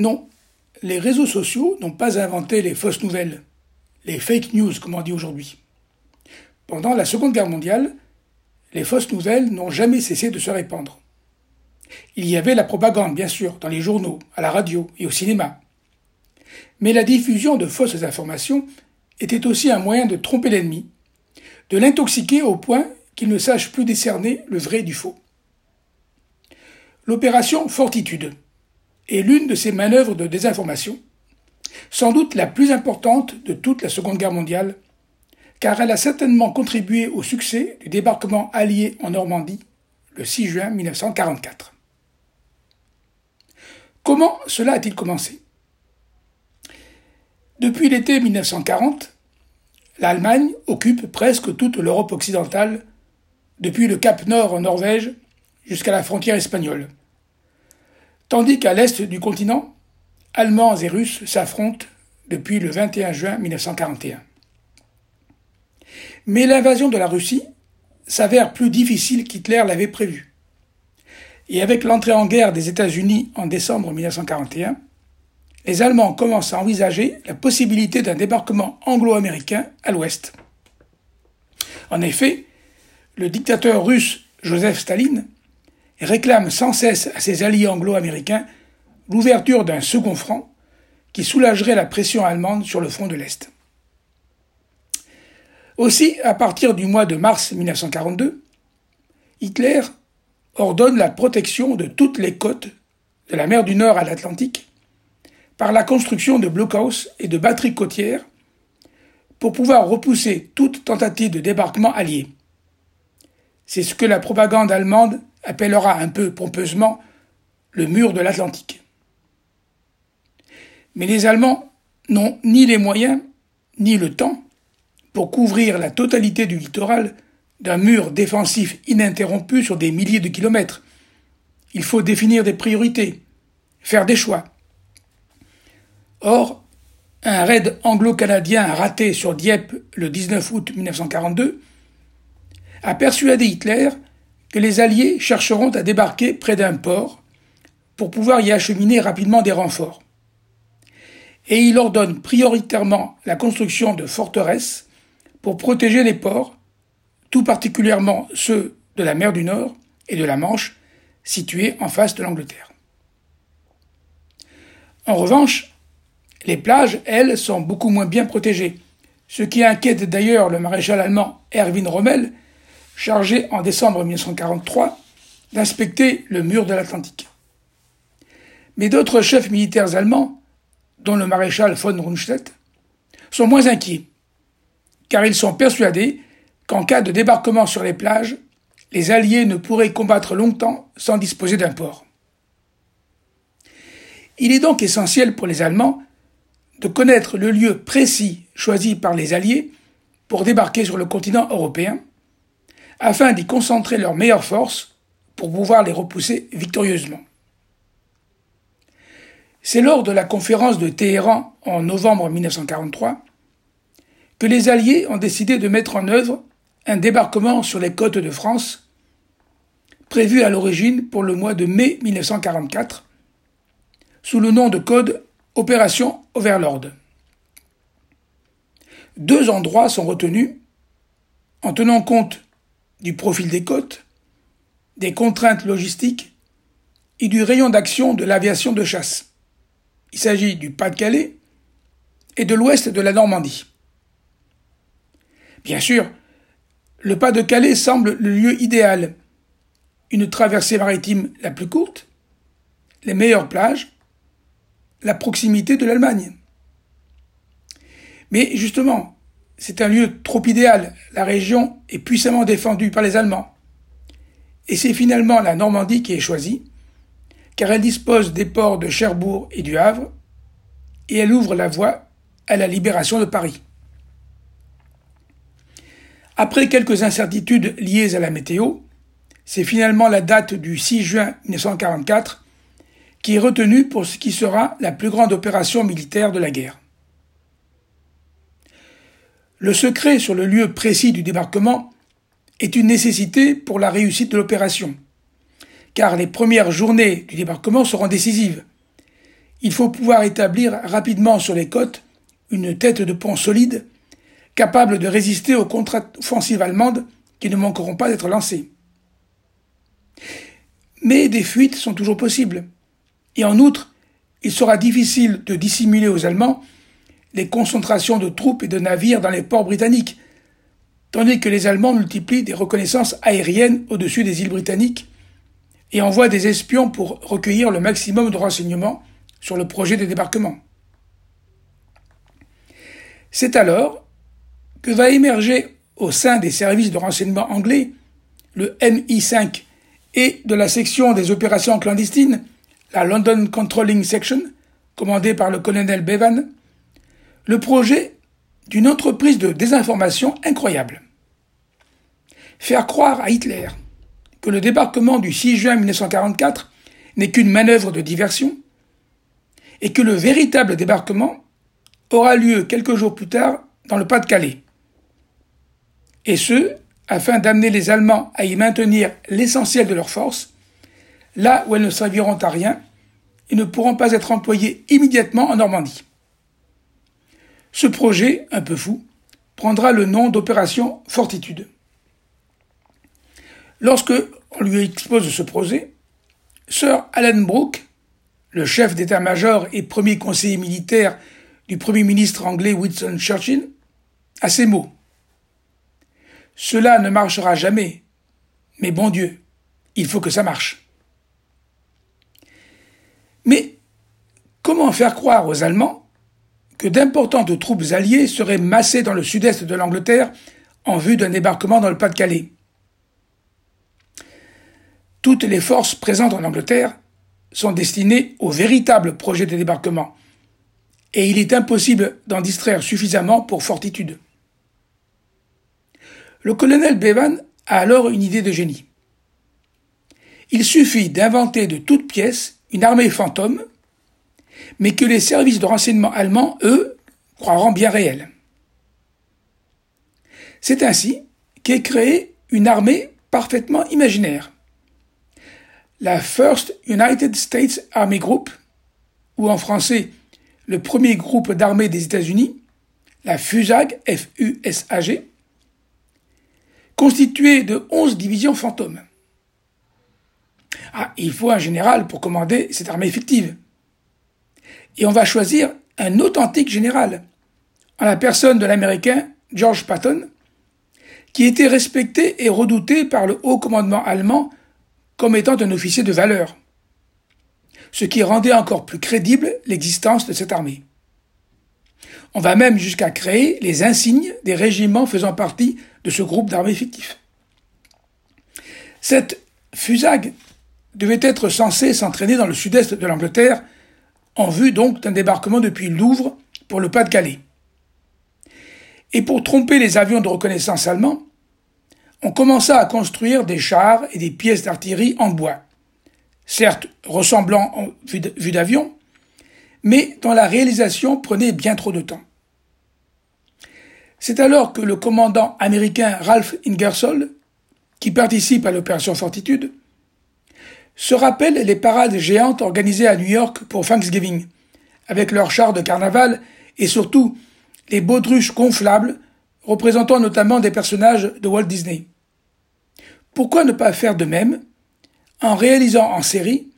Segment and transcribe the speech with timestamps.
[0.00, 0.26] Non,
[0.82, 3.42] les réseaux sociaux n'ont pas inventé les fausses nouvelles,
[4.06, 5.58] les fake news comme on dit aujourd'hui.
[6.66, 7.94] Pendant la Seconde Guerre mondiale,
[8.72, 11.02] les fausses nouvelles n'ont jamais cessé de se répandre.
[12.16, 15.10] Il y avait la propagande, bien sûr, dans les journaux, à la radio et au
[15.10, 15.60] cinéma.
[16.80, 18.66] Mais la diffusion de fausses informations
[19.20, 20.86] était aussi un moyen de tromper l'ennemi,
[21.68, 22.86] de l'intoxiquer au point
[23.16, 25.18] qu'il ne sache plus décerner le vrai du faux.
[27.04, 28.32] L'opération Fortitude
[29.10, 30.98] est l'une de ces manœuvres de désinformation,
[31.90, 34.76] sans doute la plus importante de toute la Seconde Guerre mondiale,
[35.58, 39.60] car elle a certainement contribué au succès du débarquement allié en Normandie
[40.14, 41.74] le 6 juin 1944.
[44.02, 45.42] Comment cela a-t-il commencé?
[47.60, 49.14] Depuis l'été 1940,
[49.98, 52.86] l'Allemagne occupe presque toute l'Europe occidentale,
[53.58, 55.12] depuis le Cap Nord en Norvège
[55.66, 56.88] jusqu'à la frontière espagnole.
[58.30, 59.74] Tandis qu'à l'est du continent,
[60.34, 61.86] Allemands et Russes s'affrontent
[62.28, 64.22] depuis le 21 juin 1941.
[66.26, 67.42] Mais l'invasion de la Russie
[68.06, 70.32] s'avère plus difficile qu'Hitler l'avait prévu.
[71.48, 74.76] Et avec l'entrée en guerre des États-Unis en décembre 1941,
[75.66, 80.34] les Allemands commencent à envisager la possibilité d'un débarquement anglo-américain à l'ouest.
[81.90, 82.44] En effet,
[83.16, 85.26] le dictateur russe Joseph Staline
[86.00, 88.46] réclame sans cesse à ses alliés anglo-américains
[89.08, 90.46] l'ouverture d'un second front
[91.12, 93.50] qui soulagerait la pression allemande sur le front de l'Est.
[95.76, 98.42] Aussi, à partir du mois de mars 1942,
[99.40, 99.80] Hitler
[100.54, 102.68] ordonne la protection de toutes les côtes
[103.30, 104.68] de la mer du Nord à l'Atlantique
[105.56, 108.24] par la construction de blockhaus et de batteries côtières
[109.38, 112.28] pour pouvoir repousser toute tentative de débarquement allié.
[113.66, 117.00] C'est ce que la propagande allemande appellera un peu pompeusement
[117.72, 118.82] le mur de l'Atlantique.
[120.94, 121.72] Mais les Allemands
[122.08, 123.20] n'ont ni les moyens
[123.78, 124.42] ni le temps
[125.12, 127.14] pour couvrir la totalité du littoral
[127.60, 130.82] d'un mur défensif ininterrompu sur des milliers de kilomètres.
[131.74, 133.20] Il faut définir des priorités,
[133.80, 134.44] faire des choix.
[136.20, 136.64] Or,
[137.22, 141.60] un raid anglo-canadien raté sur Dieppe le 19 août 1942
[142.82, 143.90] a persuadé Hitler
[144.52, 147.22] que les Alliés chercheront à débarquer près d'un port
[147.96, 150.02] pour pouvoir y acheminer rapidement des renforts.
[151.48, 154.88] Et il ordonne prioritairement la construction de forteresses
[155.42, 156.56] pour protéger les ports,
[157.30, 159.74] tout particulièrement ceux de la mer du Nord
[160.08, 160.76] et de la Manche,
[161.22, 162.72] situés en face de l'Angleterre.
[165.06, 165.74] En revanche,
[166.46, 168.78] les plages, elles, sont beaucoup moins bien protégées,
[169.28, 172.32] ce qui inquiète d'ailleurs le maréchal allemand Erwin Rommel,
[173.00, 174.98] chargé en décembre 1943
[175.54, 177.28] d'inspecter le mur de l'Atlantique.
[178.76, 180.42] Mais d'autres chefs militaires allemands,
[180.98, 182.52] dont le maréchal von Rundstedt,
[183.30, 184.04] sont moins inquiets
[185.08, 186.20] car ils sont persuadés
[186.66, 188.36] qu'en cas de débarquement sur les plages,
[188.92, 192.04] les Alliés ne pourraient combattre longtemps sans disposer d'un port.
[194.38, 196.02] Il est donc essentiel pour les Allemands
[196.80, 199.72] de connaître le lieu précis choisi par les Alliés
[200.28, 201.98] pour débarquer sur le continent européen,
[203.00, 204.94] afin d'y concentrer leurs meilleures forces
[205.34, 207.20] pour pouvoir les repousser victorieusement.
[209.62, 213.22] C'est lors de la conférence de Téhéran en novembre 1943
[214.38, 216.42] que les Alliés ont décidé de mettre en œuvre
[216.86, 218.88] un débarquement sur les côtes de France,
[220.08, 223.04] prévu à l'origine pour le mois de mai 1944,
[224.22, 225.24] sous le nom de code
[225.54, 226.82] Opération Overlord.
[229.16, 230.56] Deux endroits sont retenus
[231.62, 232.40] en tenant compte
[233.00, 234.04] du profil des côtes,
[234.96, 236.36] des contraintes logistiques
[237.18, 239.32] et du rayon d'action de l'aviation de chasse.
[240.12, 241.36] Il s'agit du Pas-de-Calais
[242.36, 243.66] et de l'ouest de la Normandie.
[245.64, 246.10] Bien sûr,
[247.00, 249.14] le pas de Calais semble le lieu idéal.
[250.10, 252.08] Une traversée maritime la plus courte,
[253.04, 253.92] les meilleures plages,
[255.02, 256.36] la proximité de l'Allemagne.
[258.30, 259.19] Mais justement,
[259.60, 260.94] c'est un lieu trop idéal.
[261.12, 263.54] La région est puissamment défendue par les Allemands.
[264.68, 266.62] Et c'est finalement la Normandie qui est choisie,
[267.56, 270.10] car elle dispose des ports de Cherbourg et du Havre,
[271.10, 272.08] et elle ouvre la voie
[272.46, 273.62] à la libération de Paris.
[276.38, 278.76] Après quelques incertitudes liées à la météo,
[279.44, 282.44] c'est finalement la date du 6 juin 1944
[283.22, 286.79] qui est retenue pour ce qui sera la plus grande opération militaire de la guerre.
[289.62, 291.90] Le secret sur le lieu précis du débarquement
[292.60, 294.94] est une nécessité pour la réussite de l'opération,
[295.92, 298.64] car les premières journées du débarquement seront décisives.
[299.60, 302.02] il faut pouvoir établir rapidement sur les côtes
[302.50, 303.84] une tête de pont solide,
[304.54, 307.04] capable de résister aux contre-offensives allemandes
[307.38, 308.70] qui ne manqueront pas d'être lancées.
[311.02, 312.64] Mais des fuites sont toujours possibles.
[313.36, 313.92] Et en outre,
[314.42, 316.62] il sera difficile de dissimuler aux Allemands
[317.34, 320.18] les concentrations de troupes et de navires dans les ports britanniques,
[321.12, 325.08] tandis que les Allemands multiplient des reconnaissances aériennes au-dessus des îles britanniques
[325.92, 329.02] et envoient des espions pour recueillir le maximum de renseignements
[329.40, 330.56] sur le projet de débarquement.
[333.30, 334.04] C'est alors
[334.82, 337.90] que va émerger au sein des services de renseignement anglais,
[338.54, 339.62] le MI5
[340.14, 342.44] et de la section des opérations clandestines,
[342.92, 344.42] la London Controlling Section,
[344.96, 346.48] commandée par le colonel Bevan,
[347.46, 348.16] le projet
[348.68, 351.02] d'une entreprise de désinformation incroyable.
[352.58, 353.68] Faire croire à Hitler
[354.40, 356.70] que le débarquement du 6 juin 1944
[357.16, 358.56] n'est qu'une manœuvre de diversion
[359.80, 361.44] et que le véritable débarquement
[362.12, 364.58] aura lieu quelques jours plus tard dans le Pas-de-Calais.
[366.26, 366.76] Et ce,
[367.08, 370.52] afin d'amener les Allemands à y maintenir l'essentiel de leurs forces,
[371.36, 372.80] là où elles ne serviront à rien
[373.48, 376.04] et ne pourront pas être employées immédiatement en Normandie.
[377.72, 379.04] Ce projet, un peu fou,
[379.56, 381.68] prendra le nom d'opération Fortitude.
[383.80, 384.12] Lorsque
[384.50, 385.92] on lui expose ce projet,
[386.68, 387.84] Sir Alan Brooke,
[388.50, 391.18] le chef d'état-major et premier conseiller militaire
[391.68, 393.70] du Premier ministre anglais Winston Churchill,
[394.40, 394.90] a ces mots.
[396.56, 398.02] Cela ne marchera jamais,
[398.80, 399.40] mais bon Dieu,
[399.94, 400.84] il faut que ça marche.
[403.44, 403.78] Mais
[404.62, 405.99] comment faire croire aux Allemands
[406.80, 410.32] que d'importantes troupes alliées seraient massées dans le sud-est de l'Angleterre
[410.86, 412.48] en vue d'un débarquement dans le Pas-de-Calais
[415.20, 416.96] Toutes les forces présentes en Angleterre
[417.52, 420.16] sont destinées au véritable projet de débarquement,
[421.12, 424.18] et il est impossible d'en distraire suffisamment pour fortitude.
[426.40, 428.86] Le colonel Bevan a alors une idée de génie.
[430.50, 433.62] Il suffit d'inventer de toutes pièces une armée fantôme,
[434.78, 436.96] mais que les services de renseignement allemands, eux,
[437.36, 438.30] croiront bien réelle.
[440.60, 441.22] C'est ainsi
[441.62, 444.52] qu'est créée une armée parfaitement imaginaire.
[446.00, 448.50] La First United States Army Group,
[449.36, 450.10] ou en français
[450.66, 452.60] le premier groupe d'armée des États-Unis,
[453.24, 455.26] la FUSAG, F-U-S-A-G,
[456.96, 459.00] constitué de 11 divisions fantômes.
[460.92, 463.56] Ah, il faut un général pour commander cette armée fictive.
[465.00, 467.24] Et on va choisir un authentique général,
[467.98, 470.28] en la personne de l'américain George Patton,
[471.32, 474.50] qui était respecté et redouté par le haut commandement allemand
[475.16, 476.56] comme étant un officier de valeur
[477.92, 480.82] ce qui rendait encore plus crédible l'existence de cette armée.
[482.34, 486.74] On va même jusqu'à créer les insignes des régiments faisant partie de ce groupe d'armées
[486.74, 487.18] fictifs.
[489.00, 489.40] Cette
[489.74, 490.32] fusag
[490.94, 493.62] devait être censée s'entraîner dans le sud-est de l'Angleterre,
[494.40, 496.36] en vue donc d'un débarquement depuis Louvre
[496.68, 497.38] pour le Pas-de-Calais.
[499.12, 501.22] Et pour tromper les avions de reconnaissance allemands,
[502.22, 505.62] on commença à construire des chars et des pièces d'artillerie en bois
[506.50, 508.92] certes ressemblant en vue d'avion,
[509.84, 512.20] mais dont la réalisation prenait bien trop de temps.
[514.18, 517.30] C'est alors que le commandant américain Ralph Ingersoll,
[518.00, 519.72] qui participe à l'opération Fortitude,
[521.00, 524.44] se rappelle les parades géantes organisées à New York pour Thanksgiving,
[525.08, 526.42] avec leurs chars de carnaval
[526.76, 527.38] et surtout
[527.88, 529.18] les baudruches gonflables
[529.62, 532.04] représentant notamment des personnages de Walt Disney.
[533.32, 534.60] Pourquoi ne pas faire de même
[535.40, 536.68] en réalisant en série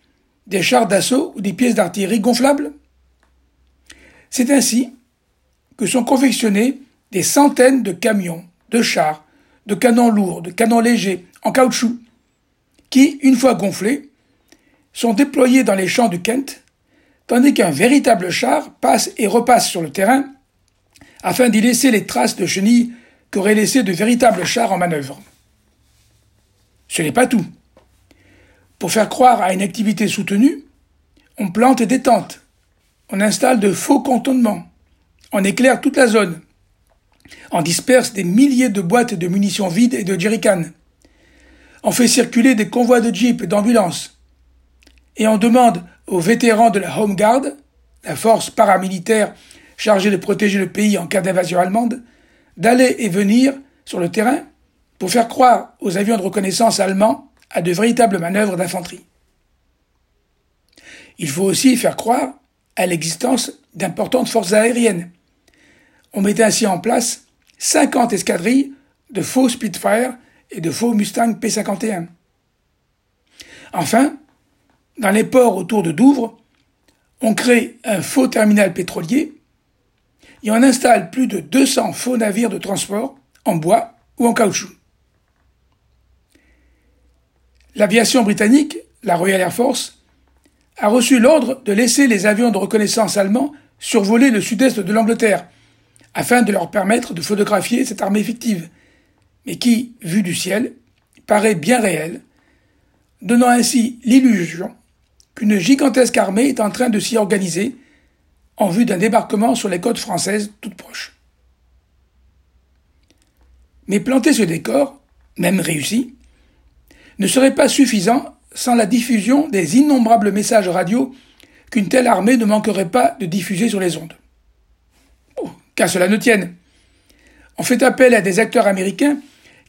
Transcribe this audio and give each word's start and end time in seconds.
des 0.47 0.63
chars 0.63 0.87
d'assaut 0.87 1.33
ou 1.35 1.41
des 1.41 1.53
pièces 1.53 1.75
d'artillerie 1.75 2.21
gonflables? 2.21 2.71
C'est 4.31 4.53
ainsi 4.53 4.95
que 5.77 5.87
sont 5.87 6.05
confectionnés 6.05 6.81
des 7.11 7.25
centaines 7.25 7.83
de 7.83 7.91
camions, 7.91 8.45
de 8.71 8.83
chars, 8.83 9.25
de 9.67 9.75
canons 9.75 10.13
lourds, 10.13 10.43
de 10.43 10.53
canons 10.53 10.79
légers, 10.79 11.27
en 11.43 11.51
caoutchouc, 11.51 11.99
qui, 12.89 13.19
une 13.23 13.35
fois 13.35 13.55
gonflés, 13.55 14.12
sont 14.93 15.15
déployés 15.15 15.65
dans 15.65 15.75
les 15.75 15.89
champs 15.89 16.09
du 16.09 16.21
Kent, 16.21 16.63
tandis 17.27 17.55
qu'un 17.55 17.71
véritable 17.71 18.31
char 18.31 18.75
passe 18.81 19.11
et 19.17 19.27
repasse 19.27 19.69
sur 19.69 19.83
le 19.83 19.91
terrain 19.91 20.27
afin 21.23 21.49
d'y 21.49 21.61
laisser 21.61 21.91
les 21.91 22.05
traces 22.05 22.37
de 22.37 22.47
chenilles 22.47 22.93
qu'auraient 23.31 23.55
laissées 23.55 23.83
de 23.83 23.93
véritables 23.93 24.45
chars 24.45 24.73
en 24.73 24.79
manœuvre. 24.79 25.21
Ce 26.89 27.01
n'est 27.01 27.13
pas 27.13 27.27
tout. 27.27 27.45
Pour 28.79 28.93
faire 28.93 29.09
croire 29.09 29.41
à 29.41 29.53
une 29.53 29.63
activité 29.63 30.09
soutenue, 30.09 30.65
on 31.39 31.51
plante 31.51 31.83
des 31.83 32.03
tentes, 32.03 32.43
on 33.11 33.21
installe 33.21 33.61
de 33.61 33.73
faux 33.73 34.01
cantonnements, 34.01 34.65
on 35.33 35.45
éclaire 35.45 35.81
toute 35.81 35.97
la 35.97 36.07
zone, 36.07 36.41
on 37.51 37.63
disperse 37.63 38.13
des 38.13 38.25
milliers 38.25 38.69
de 38.69 38.81
boîtes 38.81 39.15
de 39.15 39.29
munitions 39.29 39.69
vides 39.69 39.95
et 39.95 40.05
de 40.05 40.19
jerrycans, 40.19 40.65
on 41.83 41.93
fait 41.93 42.09
circuler 42.09 42.55
des 42.55 42.69
convois 42.69 43.01
de 43.01 43.15
jeeps 43.15 43.43
et 43.43 43.47
d'ambulances, 43.47 44.19
et 45.17 45.27
on 45.27 45.39
demande 45.39 45.85
aux 46.07 46.21
vétérans 46.21 46.71
de 46.71 46.79
la 46.79 46.99
Home 46.99 47.17
Guard, 47.17 47.43
la 48.05 48.17
force 48.17 48.51
paramilitaire 48.51 49.35
chargée 49.77 50.11
de 50.11 50.17
protéger 50.17 50.59
le 50.59 50.71
pays 50.71 50.99
en 50.99 51.07
cas 51.07 51.21
d'invasion 51.21 51.59
allemande, 51.59 52.03
d'aller 52.57 52.97
et 52.99 53.09
venir 53.09 53.55
sur 53.85 54.01
le 54.01 54.11
terrain 54.11 54.41
pour 54.99 55.11
faire 55.11 55.29
croire 55.29 55.75
aux 55.81 55.97
avions 55.97 56.17
de 56.17 56.23
reconnaissance 56.23 56.81
allemands 56.81 57.33
à 57.51 57.63
de 57.63 57.73
véritables 57.73 58.19
manœuvres 58.19 58.57
d'infanterie. 58.57 59.05
Il 61.19 61.29
faut 61.29 61.45
aussi 61.45 61.77
faire 61.77 61.97
croire 61.97 62.35
à 62.77 62.87
l'existence 62.87 63.53
d'importantes 63.75 64.29
forces 64.29 64.53
aériennes. 64.53 65.11
On 66.13 66.21
mettait 66.21 66.45
ainsi 66.45 66.67
en 66.67 66.79
place 66.79 67.25
50 67.59 68.13
escadrilles 68.13 68.73
de 69.11 69.23
faux 69.23 69.49
Spitfire 69.49 70.17
et 70.51 70.61
de 70.61 70.71
faux 70.71 70.95
Mustang 70.95 71.35
P-51. 71.35 72.07
Enfin, 73.73 74.17
dans 74.99 75.11
les 75.11 75.25
ports 75.25 75.57
autour 75.57 75.83
de 75.83 75.93
Douvres, 75.93 76.39
on 77.21 77.35
crée 77.35 77.79
un 77.85 78.03
faux 78.03 78.29
terminal 78.29 78.73
pétrolier 78.73 79.35
et 80.43 80.51
on 80.51 80.63
installe 80.63 81.11
plus 81.11 81.27
de 81.27 81.41
200 81.41 81.93
faux 81.93 82.17
navires 82.17 82.51
de 82.51 82.59
transport 82.59 83.17
en 83.45 83.57
bois 83.57 83.95
ou 84.19 84.27
en 84.27 84.35
caoutchouc. 84.35 84.73
L'aviation 87.75 88.23
britannique, 88.23 88.77
la 89.03 89.17
Royal 89.17 89.41
Air 89.41 89.53
Force, 89.53 89.99
a 90.77 90.89
reçu 90.89 91.19
l'ordre 91.19 91.63
de 91.65 91.73
laisser 91.73 92.07
les 92.07 92.27
avions 92.27 92.51
de 92.51 92.59
reconnaissance 92.59 93.17
allemands 93.17 93.53
survoler 93.79 94.31
le 94.31 94.41
sud-est 94.41 94.79
de 94.79 94.93
l'Angleterre, 94.93 95.47
afin 96.15 96.43
de 96.43 96.53
leur 96.53 96.71
permettre 96.71 97.15
de 97.15 97.23
photographier 97.23 97.85
cette 97.85 98.03
armée 98.03 98.23
fictive, 98.23 98.69
mais 99.47 99.57
qui, 99.57 99.95
vue 100.03 100.23
du 100.23 100.35
ciel, 100.35 100.75
paraît 101.27 101.55
bien 101.55 101.81
réelle, 101.81 102.21
donnant 103.23 103.49
ainsi 103.49 103.99
l'illusion 104.05 104.75
qu'une 105.35 105.59
gigantesque 105.59 106.17
armée 106.17 106.49
est 106.49 106.61
en 106.61 106.71
train 106.71 106.91
de 106.91 106.99
s'y 106.99 107.17
organiser 107.17 107.77
en 108.57 108.69
vue 108.69 108.85
d'un 108.85 108.99
débarquement 108.99 109.55
sur 109.55 109.69
les 109.69 109.81
côtes 109.81 109.99
françaises 109.99 110.53
toutes 110.61 110.75
proches. 110.75 111.15
Mais 113.87 114.01
planter 114.01 114.33
ce 114.33 114.43
décor, 114.43 115.01
même 115.39 115.61
réussi, 115.61 116.15
ne 117.19 117.27
serait 117.27 117.55
pas 117.55 117.69
suffisant 117.69 118.37
sans 118.55 118.75
la 118.75 118.87
diffusion 118.87 119.49
des 119.49 119.77
innombrables 119.79 120.33
messages 120.33 120.69
radio 120.69 121.15
qu'une 121.71 121.89
telle 121.89 122.07
armée 122.07 122.37
ne 122.37 122.45
manquerait 122.45 122.91
pas 122.91 123.17
de 123.19 123.27
diffuser 123.27 123.69
sur 123.69 123.81
les 123.81 123.97
ondes. 123.97 124.15
qu'à 125.75 125.89
cela 125.89 126.07
ne 126.07 126.17
tienne. 126.17 126.55
On 127.57 127.63
fait 127.63 127.83
appel 127.83 128.15
à 128.15 128.21
des 128.21 128.41
acteurs 128.41 128.67
américains 128.67 129.19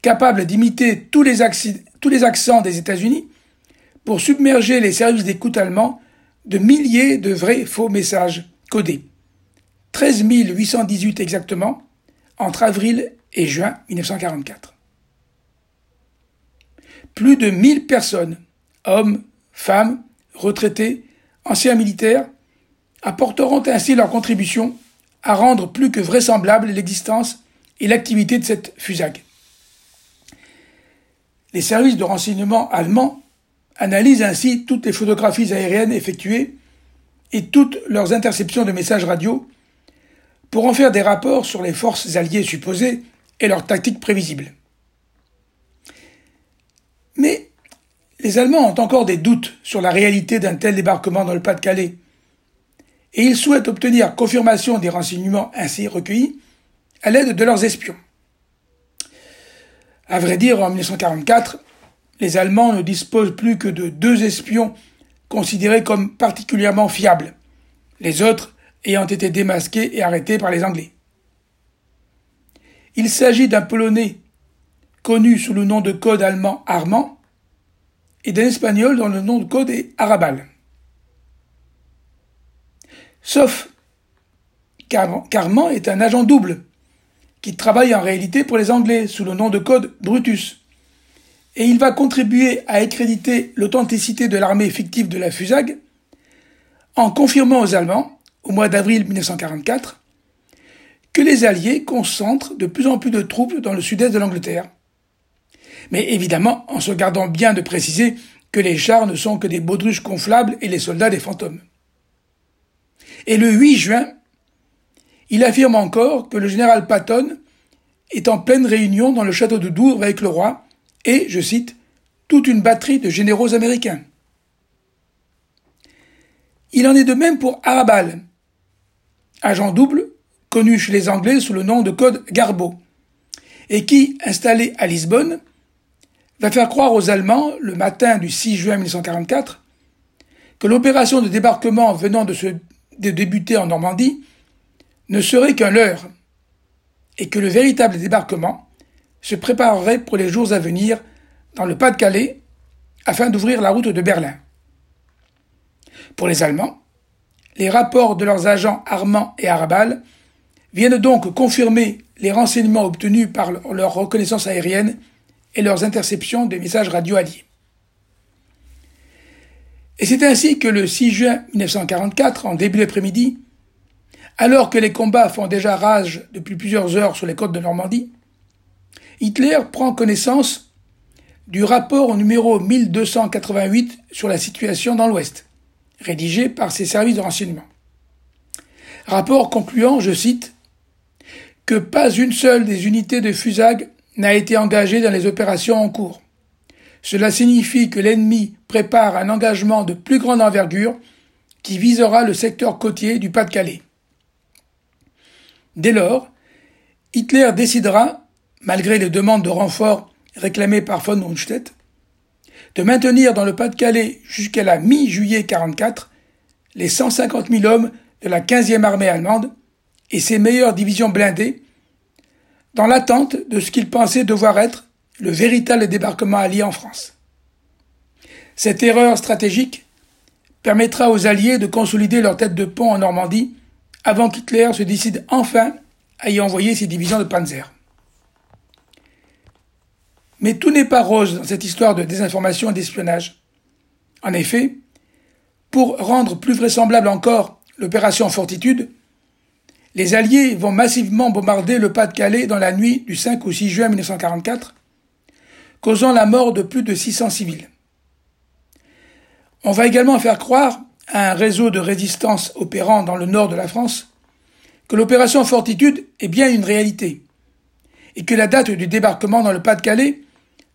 capables 0.01 0.45
d'imiter 0.45 0.99
tous, 0.99 1.23
tous 2.01 2.09
les, 2.09 2.23
accents 2.23 2.61
des 2.61 2.77
États-Unis 2.77 3.27
pour 4.05 4.21
submerger 4.21 4.79
les 4.79 4.91
services 4.91 5.23
d'écoute 5.23 5.57
allemands 5.57 6.01
de 6.45 6.57
milliers 6.57 7.17
de 7.17 7.33
vrais 7.33 7.65
faux 7.65 7.89
messages 7.89 8.49
codés. 8.69 9.05
13 9.93 10.23
818 10.23 11.19
exactement 11.19 11.83
entre 12.37 12.63
avril 12.63 13.13
et 13.33 13.47
juin 13.47 13.77
1944. 13.89 14.73
Plus 17.15 17.37
de 17.37 17.49
1000 17.49 17.85
personnes, 17.85 18.37
hommes, 18.85 19.23
femmes, 19.51 20.03
retraités, 20.33 21.05
anciens 21.45 21.75
militaires, 21.75 22.27
apporteront 23.01 23.63
ainsi 23.67 23.95
leur 23.95 24.09
contribution 24.09 24.75
à 25.21 25.35
rendre 25.35 25.71
plus 25.71 25.91
que 25.91 25.99
vraisemblable 25.99 26.67
l'existence 26.67 27.39
et 27.79 27.87
l'activité 27.87 28.39
de 28.39 28.43
cette 28.43 28.73
FUSAG. 28.77 29.23
Les 31.53 31.61
services 31.61 31.97
de 31.97 32.03
renseignement 32.03 32.69
allemands 32.71 33.22
analysent 33.77 34.23
ainsi 34.23 34.65
toutes 34.65 34.85
les 34.85 34.93
photographies 34.93 35.53
aériennes 35.53 35.91
effectuées 35.91 36.55
et 37.31 37.47
toutes 37.47 37.77
leurs 37.87 38.13
interceptions 38.13 38.65
de 38.65 38.71
messages 38.71 39.05
radio 39.05 39.47
pour 40.51 40.65
en 40.65 40.73
faire 40.73 40.91
des 40.91 41.01
rapports 41.01 41.45
sur 41.45 41.63
les 41.63 41.73
forces 41.73 42.15
alliées 42.15 42.43
supposées 42.43 43.01
et 43.39 43.47
leurs 43.47 43.65
tactiques 43.65 43.99
prévisibles. 43.99 44.53
Mais 47.15 47.49
les 48.19 48.37
Allemands 48.37 48.69
ont 48.69 48.79
encore 48.79 49.05
des 49.05 49.17
doutes 49.17 49.57
sur 49.63 49.81
la 49.81 49.89
réalité 49.89 50.39
d'un 50.39 50.55
tel 50.55 50.75
débarquement 50.75 51.25
dans 51.25 51.33
le 51.33 51.41
Pas-de-Calais, 51.41 51.95
et 53.15 53.23
ils 53.23 53.35
souhaitent 53.35 53.67
obtenir 53.67 54.15
confirmation 54.15 54.79
des 54.79 54.89
renseignements 54.89 55.51
ainsi 55.55 55.87
recueillis 55.87 56.39
à 57.03 57.11
l'aide 57.11 57.35
de 57.35 57.43
leurs 57.43 57.63
espions. 57.63 57.95
À 60.07 60.19
vrai 60.19 60.37
dire, 60.37 60.61
en 60.61 60.69
1944, 60.69 61.59
les 62.19 62.37
Allemands 62.37 62.73
ne 62.73 62.81
disposent 62.81 63.35
plus 63.35 63.57
que 63.57 63.67
de 63.67 63.89
deux 63.89 64.23
espions 64.23 64.73
considérés 65.29 65.83
comme 65.83 66.15
particulièrement 66.15 66.87
fiables, 66.87 67.33
les 67.99 68.21
autres 68.21 68.55
ayant 68.85 69.07
été 69.07 69.29
démasqués 69.29 69.97
et 69.97 70.03
arrêtés 70.03 70.37
par 70.37 70.51
les 70.51 70.63
Anglais. 70.63 70.91
Il 72.95 73.09
s'agit 73.09 73.47
d'un 73.47 73.61
Polonais 73.61 74.17
connu 75.01 75.37
sous 75.37 75.53
le 75.53 75.65
nom 75.65 75.81
de 75.81 75.91
code 75.91 76.21
allemand 76.21 76.63
Armand 76.67 77.19
et 78.25 78.31
d'un 78.31 78.43
Espagnol 78.43 78.97
dont 78.97 79.09
le 79.09 79.21
nom 79.21 79.39
de 79.39 79.45
code 79.45 79.69
est 79.69 79.91
Arabal. 79.97 80.47
Sauf 83.21 83.69
qu'Armand 84.89 85.69
est 85.69 85.87
un 85.87 86.01
agent 86.01 86.23
double 86.23 86.63
qui 87.41 87.55
travaille 87.55 87.95
en 87.95 88.01
réalité 88.01 88.43
pour 88.43 88.57
les 88.57 88.69
Anglais 88.69 89.07
sous 89.07 89.25
le 89.25 89.33
nom 89.33 89.49
de 89.49 89.59
code 89.59 89.93
Brutus. 90.01 90.62
Et 91.55 91.65
il 91.65 91.77
va 91.77 91.91
contribuer 91.91 92.61
à 92.67 92.75
accréditer 92.75 93.53
l'authenticité 93.55 94.27
de 94.27 94.37
l'armée 94.37 94.69
fictive 94.69 95.07
de 95.07 95.17
la 95.17 95.31
FUSAG 95.31 95.77
en 96.95 97.11
confirmant 97.11 97.61
aux 97.61 97.75
Allemands, 97.75 98.19
au 98.43 98.51
mois 98.51 98.69
d'avril 98.69 99.05
1944, 99.05 100.01
que 101.11 101.21
les 101.21 101.45
Alliés 101.45 101.83
concentrent 101.83 102.55
de 102.55 102.65
plus 102.65 102.87
en 102.87 102.97
plus 102.97 103.11
de 103.11 103.21
troupes 103.21 103.59
dans 103.59 103.73
le 103.73 103.81
sud-est 103.81 104.11
de 104.11 104.19
l'Angleterre. 104.19 104.69
Mais 105.91 106.13
évidemment 106.13 106.65
en 106.69 106.79
se 106.79 106.91
gardant 106.91 107.27
bien 107.27 107.53
de 107.53 107.61
préciser 107.61 108.15
que 108.51 108.59
les 108.59 108.77
chars 108.77 109.05
ne 109.05 109.15
sont 109.15 109.37
que 109.37 109.47
des 109.47 109.59
baudruches 109.59 110.03
gonflables 110.03 110.57
et 110.61 110.67
les 110.67 110.79
soldats 110.79 111.09
des 111.09 111.19
fantômes. 111.19 111.61
Et 113.27 113.37
le 113.37 113.51
8 113.51 113.77
juin, 113.77 114.07
il 115.29 115.43
affirme 115.43 115.75
encore 115.75 116.29
que 116.29 116.37
le 116.37 116.47
général 116.47 116.87
Patton 116.87 117.37
est 118.11 118.27
en 118.27 118.39
pleine 118.39 118.65
réunion 118.65 119.11
dans 119.11 119.23
le 119.23 119.31
château 119.31 119.57
de 119.57 119.69
Douvres 119.69 120.03
avec 120.03 120.21
le 120.21 120.27
roi 120.27 120.65
et, 121.05 121.25
je 121.29 121.39
cite, 121.39 121.75
toute 122.27 122.47
une 122.47 122.61
batterie 122.61 122.99
de 122.99 123.09
généraux 123.09 123.53
américains. 123.53 124.01
Il 126.71 126.87
en 126.87 126.95
est 126.95 127.03
de 127.03 127.13
même 127.13 127.37
pour 127.37 127.61
Arabal, 127.63 128.21
agent 129.41 129.71
double 129.71 130.07
connu 130.49 130.77
chez 130.79 130.91
les 130.91 131.09
Anglais 131.09 131.39
sous 131.39 131.53
le 131.53 131.63
nom 131.63 131.81
de 131.81 131.91
code 131.91 132.23
Garbo, 132.31 132.75
et 133.69 133.85
qui, 133.85 134.17
installé 134.23 134.73
à 134.77 134.87
Lisbonne, 134.87 135.39
va 136.39 136.51
faire 136.51 136.69
croire 136.69 136.93
aux 136.93 137.09
Allemands, 137.09 137.53
le 137.59 137.75
matin 137.75 138.17
du 138.17 138.29
6 138.29 138.57
juin 138.57 138.75
1944, 138.75 139.61
que 140.59 140.67
l'opération 140.67 141.21
de 141.21 141.27
débarquement 141.27 141.93
venant 141.93 142.25
de 142.25 142.33
se 142.33 142.47
débuter 142.99 143.57
en 143.57 143.67
Normandie 143.67 144.23
ne 145.09 145.21
serait 145.21 145.55
qu'un 145.55 145.71
leurre, 145.71 146.07
et 147.17 147.29
que 147.29 147.39
le 147.39 147.47
véritable 147.47 147.99
débarquement 147.99 148.69
se 149.23 149.35
préparerait 149.35 149.99
pour 149.99 150.17
les 150.17 150.29
jours 150.29 150.53
à 150.53 150.59
venir 150.59 150.99
dans 151.55 151.65
le 151.65 151.77
Pas-de-Calais 151.77 152.41
afin 153.05 153.29
d'ouvrir 153.29 153.61
la 153.61 153.71
route 153.71 153.87
de 153.87 154.01
Berlin. 154.01 154.35
Pour 156.15 156.27
les 156.27 156.43
Allemands, 156.43 156.83
les 157.57 157.69
rapports 157.69 158.15
de 158.15 158.25
leurs 158.25 158.47
agents 158.47 158.83
Armand 158.85 159.33
et 159.39 159.47
Arabal 159.47 160.03
viennent 160.73 160.97
donc 160.97 161.33
confirmer 161.33 161.99
les 162.17 162.31
renseignements 162.31 162.83
obtenus 162.83 163.29
par 163.31 163.51
leur 163.51 163.93
reconnaissance 163.93 164.45
aérienne 164.45 164.97
et 165.55 165.61
leurs 165.61 165.83
interceptions 165.83 166.45
des 166.45 166.59
messages 166.59 166.89
radio 166.89 167.15
alliés. 167.15 167.45
Et 169.99 170.05
c'est 170.05 170.23
ainsi 170.23 170.59
que 170.59 170.67
le 170.67 170.85
6 170.85 171.11
juin 171.11 171.43
1944, 171.53 172.45
en 172.45 172.55
début 172.55 172.79
d'après-midi, 172.79 173.37
alors 174.37 174.69
que 174.69 174.79
les 174.79 174.91
combats 174.91 175.29
font 175.29 175.47
déjà 175.47 175.77
rage 175.77 176.27
depuis 176.33 176.55
plusieurs 176.55 176.97
heures 176.97 177.15
sur 177.15 177.27
les 177.27 177.35
côtes 177.35 177.51
de 177.51 177.59
Normandie, 177.59 178.11
Hitler 179.23 179.59
prend 179.71 179.93
connaissance 179.93 180.73
du 181.47 181.63
rapport 181.63 182.09
au 182.09 182.17
numéro 182.17 182.59
1288 182.59 183.97
sur 184.11 184.27
la 184.27 184.37
situation 184.37 184.95
dans 184.95 185.07
l'Ouest, 185.07 185.45
rédigé 186.01 186.49
par 186.49 186.73
ses 186.73 186.85
services 186.85 187.15
de 187.15 187.21
renseignement. 187.21 187.63
Rapport 189.05 189.49
concluant, 189.49 190.01
je 190.01 190.11
cite, 190.11 190.53
que 191.65 191.75
pas 191.75 192.09
une 192.09 192.33
seule 192.33 192.65
des 192.65 192.85
unités 192.85 193.21
de 193.21 193.31
FUSAG 193.31 193.91
n'a 194.17 194.33
été 194.33 194.57
engagée 194.57 194.99
dans 194.99 195.09
les 195.09 195.25
opérations 195.25 195.77
en 195.77 195.87
cours. 195.87 196.21
Cela 197.01 197.31
signifie 197.31 197.89
que 197.89 198.01
l'ennemi 198.01 198.55
prépare 198.67 199.15
un 199.15 199.29
engagement 199.29 199.85
de 199.85 199.93
plus 199.93 200.19
grande 200.19 200.41
envergure 200.41 200.99
qui 201.61 201.77
visera 201.77 202.25
le 202.25 202.33
secteur 202.33 202.77
côtier 202.77 203.19
du 203.19 203.31
Pas-de-Calais. 203.31 203.83
Dès 205.77 205.93
lors, 205.93 206.29
Hitler 207.13 207.53
décidera, 207.55 208.22
malgré 208.63 208.97
les 208.97 209.09
demandes 209.09 209.43
de 209.43 209.49
renfort 209.49 210.11
réclamées 210.35 210.81
par 210.81 211.01
von 211.01 211.25
Rundstedt, 211.25 211.73
de 212.75 212.83
maintenir 212.83 213.33
dans 213.33 213.45
le 213.45 213.55
Pas-de-Calais 213.55 214.19
jusqu'à 214.23 214.63
la 214.63 214.79
mi-juillet 214.79 215.43
44 215.43 216.09
les 216.75 216.89
150 216.89 217.49
000 217.49 217.65
hommes 217.65 217.91
de 218.21 218.29
la 218.29 218.41
15e 218.41 218.83
armée 218.83 219.07
allemande 219.07 219.51
et 220.09 220.19
ses 220.19 220.39
meilleures 220.39 220.73
divisions 220.73 221.09
blindées, 221.09 221.61
dans 222.73 222.87
l'attente 222.87 223.35
de 223.49 223.59
ce 223.59 223.69
qu'il 223.69 223.89
pensait 223.89 224.23
devoir 224.23 224.57
être 224.57 224.85
le 225.19 225.29
véritable 225.29 225.87
débarquement 225.87 226.37
allié 226.37 226.63
en 226.63 226.71
France. 226.71 227.13
Cette 228.55 228.81
erreur 228.81 229.17
stratégique 229.17 229.85
permettra 230.63 231.11
aux 231.11 231.27
Alliés 231.27 231.57
de 231.57 231.67
consolider 231.67 232.21
leur 232.21 232.37
tête 232.37 232.55
de 232.55 232.65
pont 232.65 232.91
en 232.91 232.97
Normandie 232.97 233.53
avant 234.03 234.29
qu'Hitler 234.29 234.71
se 234.73 234.83
décide 234.83 235.25
enfin 235.27 235.73
à 236.19 236.29
y 236.29 236.39
envoyer 236.39 236.73
ses 236.73 236.87
divisions 236.87 237.19
de 237.19 237.25
panzer. 237.25 237.72
Mais 240.43 240.55
tout 240.55 240.71
n'est 240.71 240.83
pas 240.83 241.01
rose 241.01 241.37
dans 241.37 241.43
cette 241.45 241.63
histoire 241.63 241.95
de 241.95 242.03
désinformation 242.03 242.69
et 242.69 242.73
d'espionnage. 242.73 243.41
En 244.23 244.33
effet, 244.33 244.75
pour 245.71 245.97
rendre 245.97 246.37
plus 246.37 246.53
vraisemblable 246.53 247.07
encore 247.07 247.61
l'opération 247.77 248.27
Fortitude, 248.27 248.91
les 249.95 250.15
Alliés 250.15 250.55
vont 250.55 250.73
massivement 250.73 251.29
bombarder 251.29 251.79
le 251.79 251.93
Pas-de-Calais 251.93 252.45
dans 252.45 252.57
la 252.57 252.73
nuit 252.73 253.05
du 253.07 253.15
5 253.15 253.45
au 253.45 253.53
6 253.53 253.69
juin 253.69 253.87
1944, 253.87 254.75
causant 255.79 256.11
la 256.11 256.25
mort 256.25 256.51
de 256.51 256.61
plus 256.61 256.83
de 256.83 256.93
600 256.93 257.29
civils. 257.29 257.69
On 259.63 259.71
va 259.71 259.87
également 259.87 260.19
faire 260.19 260.39
croire 260.39 260.81
à 261.07 261.31
un 261.31 261.35
réseau 261.35 261.69
de 261.69 261.79
résistance 261.79 262.51
opérant 262.55 263.03
dans 263.03 263.15
le 263.15 263.27
nord 263.27 263.47
de 263.47 263.55
la 263.55 263.69
France 263.69 264.09
que 264.89 264.97
l'opération 264.97 265.45
Fortitude 265.45 266.05
est 266.19 266.27
bien 266.27 266.51
une 266.51 266.65
réalité 266.65 267.21
et 268.17 268.25
que 268.25 268.35
la 268.35 268.47
date 268.47 268.71
du 268.71 268.87
débarquement 268.87 269.41
dans 269.41 269.53
le 269.53 269.63
Pas-de-Calais 269.63 270.22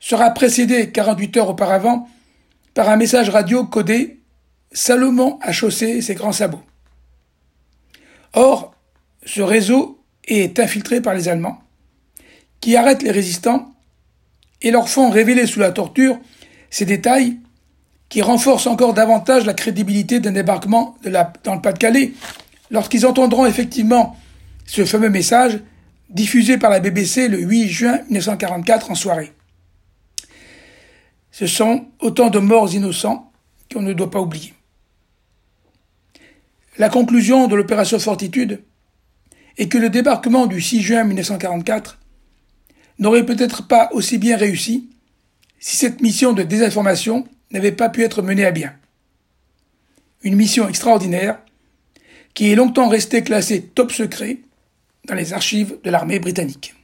sera 0.00 0.30
précédée 0.30 0.90
48 0.90 1.36
heures 1.38 1.48
auparavant 1.50 2.08
par 2.74 2.88
un 2.88 2.96
message 2.96 3.30
radio 3.30 3.64
codé 3.64 4.20
Salomon 4.72 5.38
a 5.42 5.52
chaussé 5.52 6.00
ses 6.02 6.14
grands 6.14 6.32
sabots. 6.32 6.62
Or, 8.34 8.74
ce 9.24 9.40
réseau 9.40 10.00
est 10.26 10.58
infiltré 10.60 11.00
par 11.00 11.14
les 11.14 11.28
Allemands, 11.28 11.58
qui 12.60 12.76
arrêtent 12.76 13.02
les 13.02 13.10
résistants 13.10 13.72
et 14.62 14.70
leur 14.70 14.88
font 14.88 15.10
révéler 15.10 15.46
sous 15.46 15.60
la 15.60 15.72
torture 15.72 16.18
ces 16.70 16.84
détails 16.84 17.38
qui 18.08 18.22
renforcent 18.22 18.66
encore 18.66 18.94
davantage 18.94 19.44
la 19.44 19.54
crédibilité 19.54 20.20
d'un 20.20 20.32
débarquement 20.32 20.96
dans 21.44 21.54
le 21.54 21.60
Pas-de-Calais 21.60 22.12
lorsqu'ils 22.70 23.06
entendront 23.06 23.46
effectivement 23.46 24.16
ce 24.66 24.84
fameux 24.84 25.10
message 25.10 25.60
diffusé 26.10 26.58
par 26.58 26.70
la 26.70 26.80
BBC 26.80 27.28
le 27.28 27.38
8 27.38 27.68
juin 27.68 27.98
1944 28.10 28.90
en 28.90 28.94
soirée. 28.94 29.32
Ce 31.38 31.46
sont 31.46 31.86
autant 32.00 32.30
de 32.30 32.40
morts 32.40 32.74
innocents 32.74 33.30
qu'on 33.72 33.82
ne 33.82 33.92
doit 33.92 34.10
pas 34.10 34.20
oublier. 34.20 34.54
La 36.78 36.88
conclusion 36.88 37.46
de 37.46 37.54
l'opération 37.54 38.00
Fortitude 38.00 38.64
est 39.56 39.68
que 39.68 39.78
le 39.78 39.88
débarquement 39.88 40.46
du 40.46 40.60
6 40.60 40.82
juin 40.82 41.04
1944 41.04 42.00
n'aurait 42.98 43.24
peut-être 43.24 43.68
pas 43.68 43.88
aussi 43.92 44.18
bien 44.18 44.36
réussi 44.36 44.90
si 45.60 45.76
cette 45.76 46.00
mission 46.00 46.32
de 46.32 46.42
désinformation 46.42 47.24
n'avait 47.52 47.70
pas 47.70 47.88
pu 47.88 48.02
être 48.02 48.20
menée 48.20 48.44
à 48.44 48.50
bien. 48.50 48.74
Une 50.24 50.34
mission 50.34 50.68
extraordinaire 50.68 51.38
qui 52.34 52.50
est 52.50 52.56
longtemps 52.56 52.88
restée 52.88 53.22
classée 53.22 53.62
top 53.62 53.92
secret 53.92 54.38
dans 55.06 55.14
les 55.14 55.32
archives 55.32 55.78
de 55.84 55.90
l'armée 55.90 56.18
britannique. 56.18 56.74